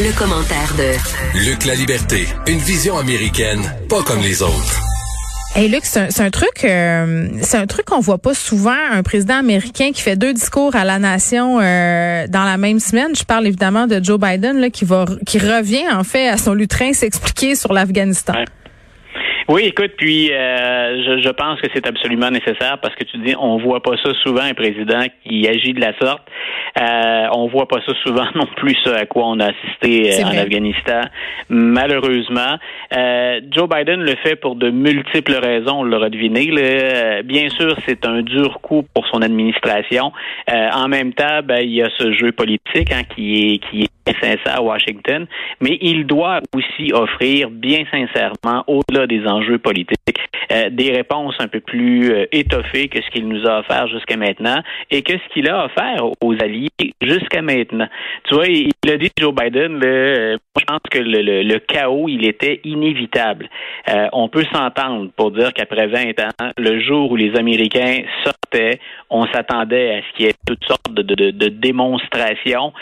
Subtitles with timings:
[0.00, 4.80] Le commentaire de Luc La Liberté, une vision américaine, pas comme les autres.
[5.56, 8.76] Hey Luc, c'est un, truc, euh, c'est un truc qu'on voit pas souvent.
[8.92, 13.16] Un président américain qui fait deux discours à la nation euh, dans la même semaine.
[13.16, 16.54] Je parle évidemment de Joe Biden là, qui va, qui revient en fait à son
[16.54, 18.34] lutrin s'expliquer sur l'Afghanistan.
[19.48, 23.34] Oui, écoute, puis euh, je, je, pense que c'est absolument nécessaire parce que tu dis
[23.40, 26.20] on voit pas ça souvent un président qui agit de la sorte.
[26.78, 30.26] Euh, on voit pas ça souvent non plus ce à quoi on a assisté euh,
[30.26, 31.00] en Afghanistan.
[31.48, 32.58] Malheureusement,
[32.94, 35.80] euh, Joe Biden le fait pour de multiples raisons.
[35.80, 36.50] On l'aura deviné.
[36.50, 37.22] Là.
[37.22, 40.12] Bien sûr, c'est un dur coup pour son administration.
[40.46, 43.97] en même temps, ben, il y a ce jeu politique hein, qui est qui est
[44.20, 45.26] sincère à Washington,
[45.60, 50.20] mais il doit aussi offrir bien sincèrement, au-delà des enjeux politiques,
[50.52, 54.16] euh, des réponses un peu plus euh, étoffées que ce qu'il nous a offert jusqu'à
[54.16, 56.68] maintenant et que ce qu'il a offert aux alliés
[57.02, 57.88] jusqu'à maintenant.
[58.24, 62.60] Tu vois, il, a dit Joe Biden, le, je pense que le, chaos, il était
[62.64, 63.48] inévitable.
[63.88, 68.02] Euh, on peut s'entendre pour dire qu'après 20 ans, le jour où les Américains
[69.10, 72.72] on s'attendait à ce qu'il y ait toutes sortes de, démonstrations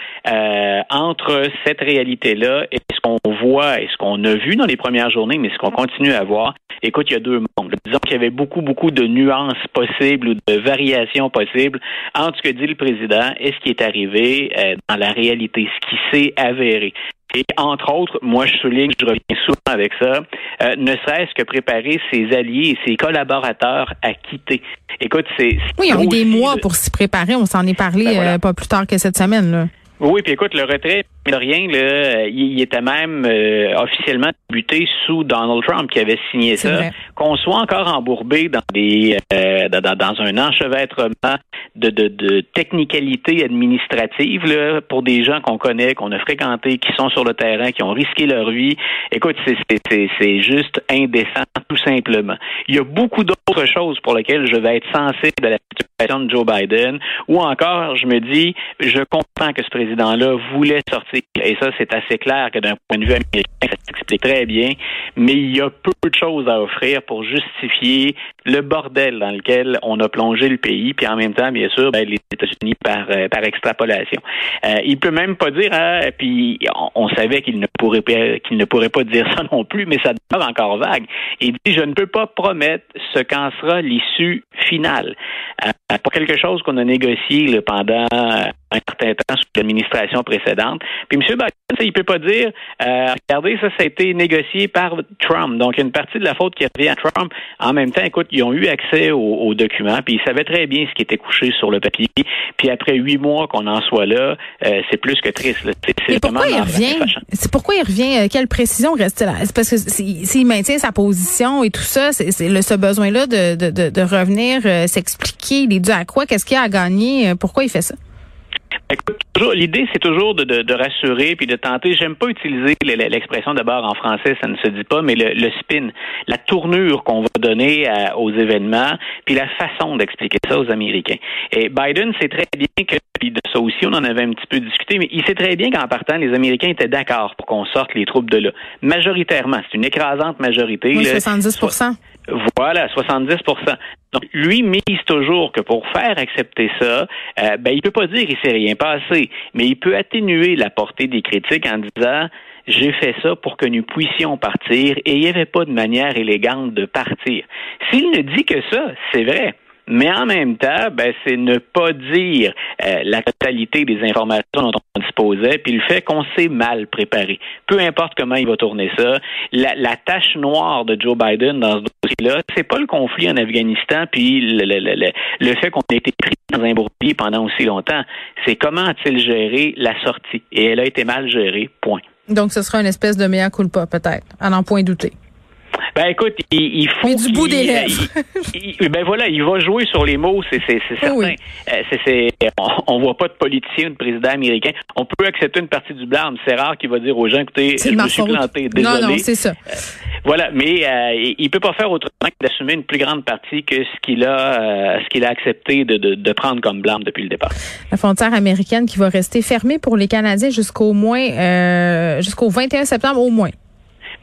[0.91, 4.77] entre entre cette réalité-là et ce qu'on voit et ce qu'on a vu dans les
[4.77, 7.75] premières journées, mais ce qu'on continue à voir, écoute, il y a deux mondes.
[7.85, 11.81] Disons qu'il y avait beaucoup, beaucoup de nuances possibles ou de variations possibles
[12.15, 15.69] entre ce que dit le président et ce qui est arrivé euh, dans la réalité,
[15.83, 16.93] ce qui s'est avéré.
[17.37, 20.21] Et entre autres, moi je souligne, je reviens souvent avec ça,
[20.63, 24.63] euh, ne serait-ce que préparer ses alliés et ses collaborateurs à quitter.
[25.03, 25.59] Écoute, c'est...
[25.79, 28.39] Oui, on a eu des mois pour s'y préparer, on s'en est parlé ben euh,
[28.39, 29.51] pas plus tard que cette semaine.
[29.51, 29.67] Là.
[29.99, 35.25] Oui, puis écoute, le retrait de rien, là, il, était même euh, officiellement débuté sous
[35.25, 36.91] Donald Trump qui avait signé ça.
[37.15, 41.37] Qu'on soit encore embourbé dans des euh, dans, dans, un enchevêtrement
[41.75, 46.93] de, de, de technicalité administrative là, pour des gens qu'on connaît, qu'on a fréquentés, qui
[46.97, 48.77] sont sur le terrain, qui ont risqué leur vie.
[49.13, 52.37] Écoute, c'est juste indécent, tout simplement.
[52.69, 55.96] Il y a beaucoup d'autres choses pour lesquelles je vais être sensible à la situation
[55.99, 61.23] de Joe Biden, ou encore, je me dis, je comprends que ce président-là voulait sortir,
[61.43, 64.71] et ça, c'est assez clair que d'un point de vue américain, ça s'explique très bien,
[65.17, 68.15] mais il y a peu de choses à offrir pour justifier
[68.45, 71.91] le bordel dans lequel on a plongé le pays, puis en même temps, bien sûr,
[71.93, 74.21] ben, les États-Unis par, euh, par extrapolation.
[74.67, 76.59] Euh, il peut même pas dire, hein, puis
[76.95, 78.03] on, savait qu'il ne pourrait
[78.47, 81.07] qu'il ne pourrait pas dire ça non plus, mais ça demeure encore vague.
[81.41, 82.85] Il dit, je ne peux pas promettre
[83.15, 85.17] ce qu'en sera l'issue finale.
[85.93, 88.07] Euh, pour quelque chose qu'on a négocié pendant
[88.73, 90.81] un certain temps sous l'administration précédente.
[91.09, 91.23] Puis M.
[91.23, 92.51] Biden, il peut pas dire,
[92.85, 95.59] euh, regardez, ça, ça a été négocié par Trump.
[95.59, 97.33] Donc, une partie de la faute qui revient à Trump.
[97.61, 100.87] En même temps, écoute, ils ont eu accès aux, documents, puis ils savaient très bien
[100.89, 102.09] ce qui était couché sur le papier.
[102.57, 105.67] Puis après huit mois qu'on en soit là, euh, c'est plus que triste.
[106.09, 106.97] C'est pourquoi il revient?
[107.33, 108.19] C'est pourquoi il revient?
[108.19, 109.35] Euh, quelle précision reste là?
[109.45, 113.71] C'est parce que s'il maintient sa position et tout ça, c'est ce besoin-là de, de,
[113.71, 116.27] de, de, revenir s'expliquer, il est dû à quoi?
[116.27, 117.35] Qu'est-ce qu'il a à gagner?
[117.35, 117.95] Pourquoi il fait ça?
[118.89, 119.19] Écoute,
[119.55, 121.95] l'idée, c'est toujours de, de, de, rassurer puis de tenter.
[121.95, 125.51] J'aime pas utiliser l'expression d'abord en français, ça ne se dit pas, mais le, le
[125.61, 125.89] spin,
[126.29, 128.93] la tournure qu'on va donner aux événements,
[129.25, 131.17] puis la façon d'expliquer ça aux Américains.
[131.53, 134.47] Et Biden sait très bien que, puis de ça aussi, on en avait un petit
[134.49, 137.65] peu discuté, mais il sait très bien qu'en partant, les Américains étaient d'accord pour qu'on
[137.67, 138.51] sorte les troupes de là.
[138.83, 140.95] Majoritairement, c'est une écrasante majorité.
[140.97, 141.59] Oui, 70
[142.57, 143.39] voilà, 70%
[144.13, 147.07] Donc, lui mise toujours que pour faire accepter ça,
[147.41, 150.71] euh, ben, il peut pas dire qu'il s'est rien passé, mais il peut atténuer la
[150.71, 152.29] portée des critiques en disant
[152.67, 156.17] j'ai fait ça pour que nous puissions partir et il n'y avait pas de manière
[156.17, 157.45] élégante de partir.
[157.91, 159.55] S'il ne dit que ça, c'est vrai.
[159.89, 162.53] Mais en même temps, ben, c'est ne pas dire
[162.85, 167.39] euh, la totalité des informations dont on disposait, puis le fait qu'on s'est mal préparé.
[167.67, 169.19] Peu importe comment il va tourner ça,
[169.53, 173.37] la, la tâche noire de Joe Biden dans ce dossier-là, c'est pas le conflit en
[173.37, 177.65] Afghanistan, puis le, le, le, fait qu'on ait été pris dans un bourbier pendant aussi
[177.65, 178.03] longtemps.
[178.45, 180.43] C'est comment a-t-il géré la sortie?
[180.51, 182.01] Et elle a été mal gérée, point.
[182.29, 185.13] Donc, ce sera une espèce de meilleur culpa, peut-être, à n'en point douter.
[185.95, 187.09] Ben écoute, il, il faut.
[187.09, 188.03] Mais du bout des lèvres.
[188.91, 191.15] ben voilà, il va jouer sur les mots, c'est certain.
[191.15, 191.37] Oui.
[191.73, 192.29] Euh,
[192.87, 194.71] on, voit pas de politicien, de président américain.
[194.95, 196.37] On peut accepter une partie du blâme.
[196.47, 199.01] C'est rare qu'il va dire aux gens, écoutez, je me suis planté, désolé.
[199.01, 199.51] Non, non, c'est ça.
[199.51, 199.73] Euh,
[200.25, 203.77] voilà, mais euh, il peut pas faire autrement que d'assumer une plus grande partie que
[203.77, 207.29] ce qu'il a, ce qu'il a accepté de, de, de, prendre comme blâme depuis le
[207.29, 207.53] départ.
[207.91, 213.21] La frontière américaine qui va rester fermée pour les Canadiens jusqu'au moins, jusqu'au 21 septembre
[213.21, 213.51] au moins.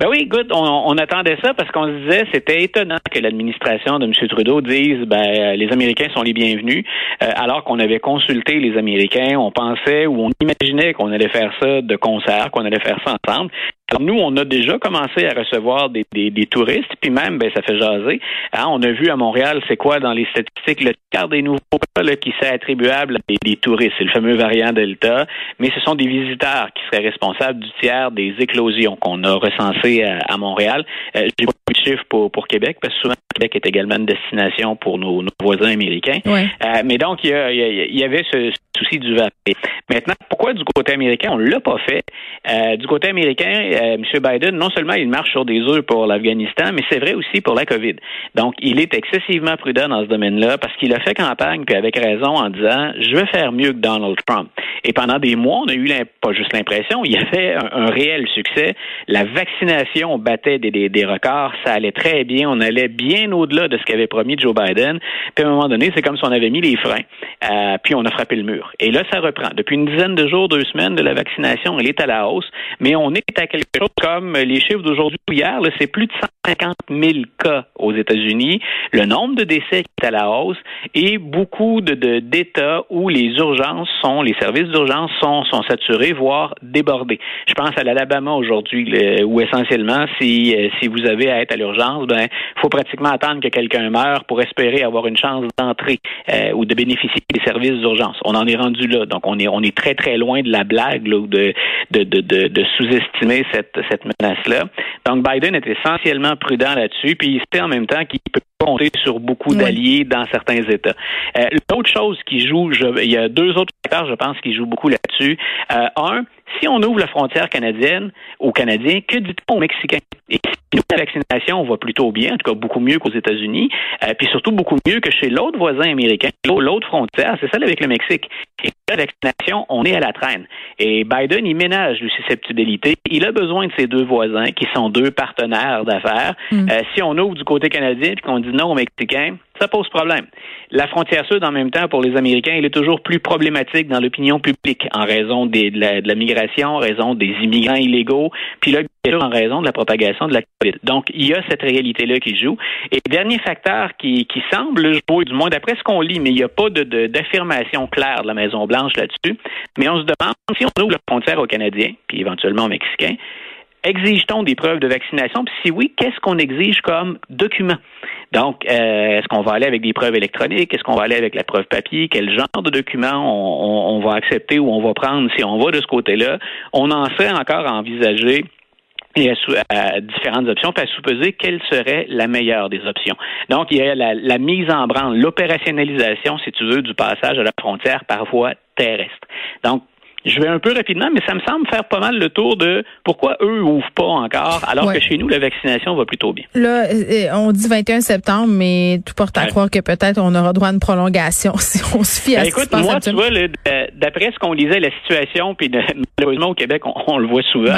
[0.03, 4.05] Ben oui, écoute, on, attendait ça parce qu'on se disait c'était étonnant que l'administration de
[4.05, 4.11] M.
[4.27, 6.83] Trudeau dise ben les Américains sont les bienvenus,
[7.23, 11.53] euh, alors qu'on avait consulté les Américains, on pensait ou on imaginait qu'on allait faire
[11.61, 13.49] ça de concert, qu'on allait faire ça ensemble.
[13.91, 17.61] Alors nous, on a déjà commencé à recevoir des, des, touristes, puis même, ben, ça
[17.61, 18.21] fait jaser.
[18.53, 21.59] Hein, on a vu à Montréal, c'est quoi dans les statistiques, le quart des nouveaux
[21.71, 23.93] cas là, qui seraient attribuables à des, touristes.
[23.97, 25.25] C'est le fameux variant Delta,
[25.59, 30.03] mais ce sont des visiteurs qui seraient responsables du tiers des éclosions qu'on a recensées
[30.03, 30.85] à, Montréal.
[31.15, 34.05] Euh, J'ai pas de chiffres pour, pour Québec, parce que souvent, Québec est également une
[34.05, 36.19] destination pour nos, nos voisins américains.
[36.25, 36.47] Ouais.
[36.65, 39.15] Euh, mais donc, il y, y, avait ce souci du.
[39.89, 42.03] Maintenant, pourquoi du côté américain, on l'a pas fait?
[42.49, 44.03] Euh, du côté américain, euh, M.
[44.21, 47.55] Biden, non seulement il marche sur des œufs pour l'Afghanistan, mais c'est vrai aussi pour
[47.55, 47.95] la COVID.
[48.35, 51.97] Donc, il est excessivement prudent dans ce domaine-là parce qu'il a fait campagne, puis avec
[51.97, 54.49] raison, en disant je veux faire mieux que Donald Trump.
[54.83, 55.89] Et pendant des mois, on a eu
[56.21, 58.75] pas juste l'impression, il y avait un, réel succès.
[59.07, 63.77] La vaccination battait des, des, records, ça allait très bien, on allait bien au-delà de
[63.77, 64.99] ce qu'avait promis Joe Biden.
[65.35, 67.03] Puis à un moment donné, c'est comme si on avait mis les freins,
[67.49, 68.71] euh, puis on a frappé le mur.
[68.79, 69.49] Et là, ça reprend.
[69.55, 72.49] Depuis une dizaine de jours, deux semaines de la vaccination, elle est à la hausse,
[72.79, 76.13] mais on est à quelque chose comme les chiffres d'aujourd'hui ou hier, c'est plus de
[76.45, 78.59] 150 000 cas aux États-Unis.
[78.91, 80.57] Le nombre de décès est à la hausse
[80.93, 87.19] et beaucoup de, d'États où les urgences sont, les services d'urgence sont, saturés, voire débordés.
[87.47, 91.55] Je pense à l'Alabama aujourd'hui, où essentiellement, si, euh, si vous avez à être à
[91.55, 92.27] l'urgence, ben,
[92.61, 95.99] faut pratiquement attendre que quelqu'un meure pour espérer avoir une chance d'entrer
[96.31, 98.17] euh, ou de bénéficier des services d'urgence.
[98.25, 99.05] On en est rendu là.
[99.05, 101.53] Donc, on est, on est très, très loin de la blague ou de,
[101.91, 104.63] de, sous-estimer cette, cette menace-là.
[105.05, 108.89] Donc, Biden est essentiellement prudent là-dessus, puis il sait en même temps qu'il peut compter
[109.03, 110.95] sur beaucoup d'alliés dans certains États.
[111.37, 112.71] Euh, L'autre chose qui joue,
[113.01, 115.37] il y a deux autres facteurs, je pense, qui jouent beaucoup là-dessus.
[115.71, 116.23] Euh, un,
[116.59, 119.97] si on ouvre la frontière canadienne aux Canadiens, que dit-on aux Mexicains?
[120.29, 120.39] Et
[120.73, 123.69] si la vaccination va plutôt bien, en tout cas beaucoup mieux qu'aux États-Unis,
[124.03, 127.79] euh, puis surtout beaucoup mieux que chez l'autre voisin américain, l'autre frontière, c'est celle avec
[127.79, 128.29] le Mexique.
[128.63, 130.45] Et la vaccination, on est à la traîne.
[130.79, 132.95] Et Biden, il ménage lui susceptibilité.
[133.09, 136.35] Il a besoin de ses deux voisins, qui sont deux partenaires d'affaires.
[136.51, 136.69] Mm.
[136.69, 139.87] Euh, si on ouvre du côté canadien et qu'on dit non aux Mexicains, ça pose
[139.89, 140.25] problème.
[140.71, 143.99] La frontière sud, en même temps, pour les Américains, elle est toujours plus problématique dans
[143.99, 148.81] l'opinion publique en raison de, la, migration, en raison des immigrants illégaux, puis là,
[149.21, 150.77] en raison de la propagation de la COVID.
[150.83, 152.57] Donc, il y a cette réalité-là qui joue.
[152.91, 156.35] Et dernier facteur qui, qui semble jouer, du moins d'après ce qu'on lit, mais il
[156.35, 159.37] n'y a pas d'affirmation claire de la Maison-Blanche là-dessus,
[159.77, 163.15] mais on se demande si on ouvre la frontière aux Canadiens, puis éventuellement aux Mexicains,
[163.83, 165.43] exige-t-on des preuves de vaccination?
[165.45, 167.77] Puis si oui, qu'est-ce qu'on exige comme document?
[168.31, 170.73] Donc, euh, est-ce qu'on va aller avec des preuves électroniques?
[170.73, 172.07] Est-ce qu'on va aller avec la preuve papier?
[172.07, 175.79] Quel genre de document on, va accepter ou on va prendre si on va de
[175.81, 176.39] ce côté-là?
[176.73, 178.45] On en fait encore à envisager
[179.15, 179.29] et
[179.69, 183.15] à, différentes options, puis à sous-peser quelle serait la meilleure des options.
[183.49, 187.37] Donc, il y a la, la mise en branle, l'opérationnalisation, si tu veux, du passage
[187.37, 189.27] à la frontière par voie terrestre.
[189.63, 189.83] Donc,
[190.25, 192.83] je vais un peu rapidement, mais ça me semble faire pas mal le tour de
[193.03, 196.45] pourquoi eux ouvrent pas encore, alors que chez nous, la vaccination va plutôt bien.
[196.53, 200.53] Là, euh, on dit 21 septembre, mais tout porte à croire que peut-être on aura
[200.53, 203.29] droit à une prolongation si on se fie à ben, écoute, moi, tu vois,
[203.93, 205.71] d'après ce qu'on lisait, la situation, puis
[206.17, 207.75] malheureusement au Québec, on, le voit souvent,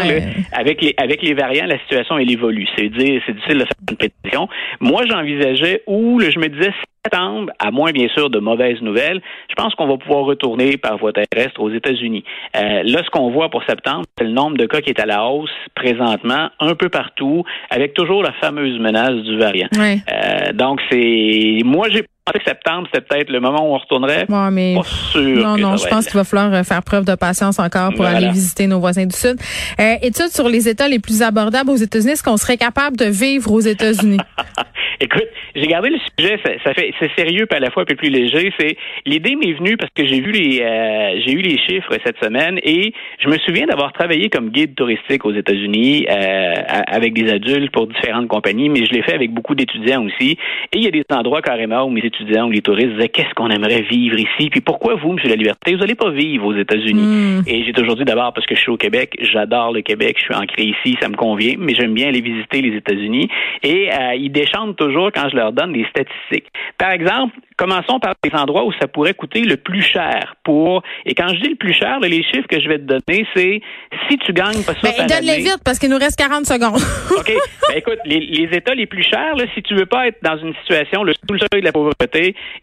[0.52, 2.68] avec les avec les variants, la situation elle évolue.
[2.78, 4.48] C'est dire, c'est difficile de faire une prédiction.
[4.80, 6.72] Moi, j'envisageais où, je me disais
[7.06, 10.98] septembre, à moins bien sûr de mauvaises nouvelles, je pense qu'on va pouvoir retourner par
[10.98, 12.24] voie terrestre aux États-Unis.
[12.56, 15.06] Euh, là, ce qu'on voit pour septembre, c'est le nombre de cas qui est à
[15.06, 19.68] la hausse présentement, un peu partout, avec toujours la fameuse menace du variant.
[20.12, 24.26] Euh, donc, c'est moi j'ai pensé que septembre, c'est peut-être le moment où on retournerait.
[24.30, 24.76] Ouais, mais...
[24.76, 25.44] Pas sûr.
[25.44, 28.30] Non, non, je pense qu'il va falloir euh, faire preuve de patience encore pour aller
[28.30, 29.38] visiter nos voisins du Sud.
[29.80, 32.14] Euh, étude sur les États les plus abordables aux États-Unis.
[32.14, 34.18] Est-ce qu'on serait capable de vivre aux États-Unis?
[35.02, 37.96] Écoute, j'ai gardé le sujet, ça, fait c'est sérieux puis à la fois un peu
[37.96, 38.54] plus léger.
[38.58, 42.18] C'est l'idée m'est venue parce que j'ai vu les euh, j'ai eu les chiffres cette
[42.24, 46.54] semaine et je me souviens d'avoir travaillé comme guide touristique aux États-Unis euh,
[46.88, 50.38] avec des adultes pour différentes compagnies, mais je l'ai fait avec beaucoup d'étudiants aussi.
[50.72, 53.34] Et il y a des endroits carrément où mes étudiants ou les touristes disaient qu'est-ce
[53.36, 56.56] qu'on aimerait vivre ici, puis pourquoi vous, Monsieur la Liberté, vous n'allez pas vivre aux
[56.56, 57.02] États-Unis.
[57.02, 57.42] Hmm.
[57.48, 60.36] Et j'ai aujourd'hui d'abord parce que je suis au Québec, j'adore le Québec, je suis
[60.36, 63.30] ancré ici, ça me convient, mais j'aime bien aller visiter les États-Unis.
[63.64, 66.52] Et euh, ils déchantent toujours quand je leur donne des statistiques.
[66.78, 70.84] Par exemple, commençons par les endroits où ça pourrait coûter le plus cher pour.
[71.06, 73.62] Et quand je dis le plus cher, les chiffres que je vais te donner, c'est
[74.10, 74.90] si tu gagnes pas ça.
[74.98, 76.82] Ben, donne-les vite parce qu'il nous reste 40 secondes.
[77.18, 77.34] OK.
[77.70, 80.38] Ben, écoute, les, les, États les plus chers, là, si tu veux pas être dans
[80.38, 82.05] une situation le sous le seuil de la pauvreté,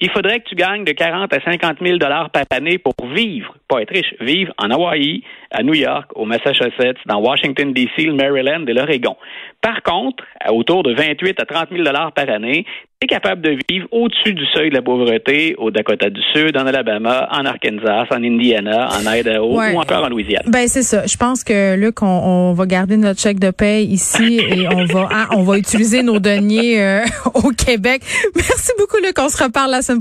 [0.00, 3.54] il faudrait que tu gagnes de 40 à 50 000 dollars par année pour vivre,
[3.68, 5.22] pas être riche, vivre en Hawaï,
[5.52, 9.16] à New York, au Massachusetts, dans Washington D.C., le Maryland et l'Oregon.
[9.60, 12.66] Par contre, à autour de 28 à 30 000 dollars par année,
[13.02, 16.66] est capable de vivre au-dessus du seuil de la pauvreté au Dakota du Sud, en
[16.66, 20.44] Alabama, en Arkansas, en Indiana, en Idaho ou encore en Louisiane.
[20.46, 21.06] Ben c'est ça.
[21.06, 24.84] Je pense que Luc, on, on, va garder notre chèque de paie ici et on
[24.84, 27.00] va hein, on va utiliser nos deniers euh,
[27.34, 28.02] au Québec.
[28.34, 29.18] Merci beaucoup Luc.
[29.18, 30.00] On se reparle la semaine prochaine.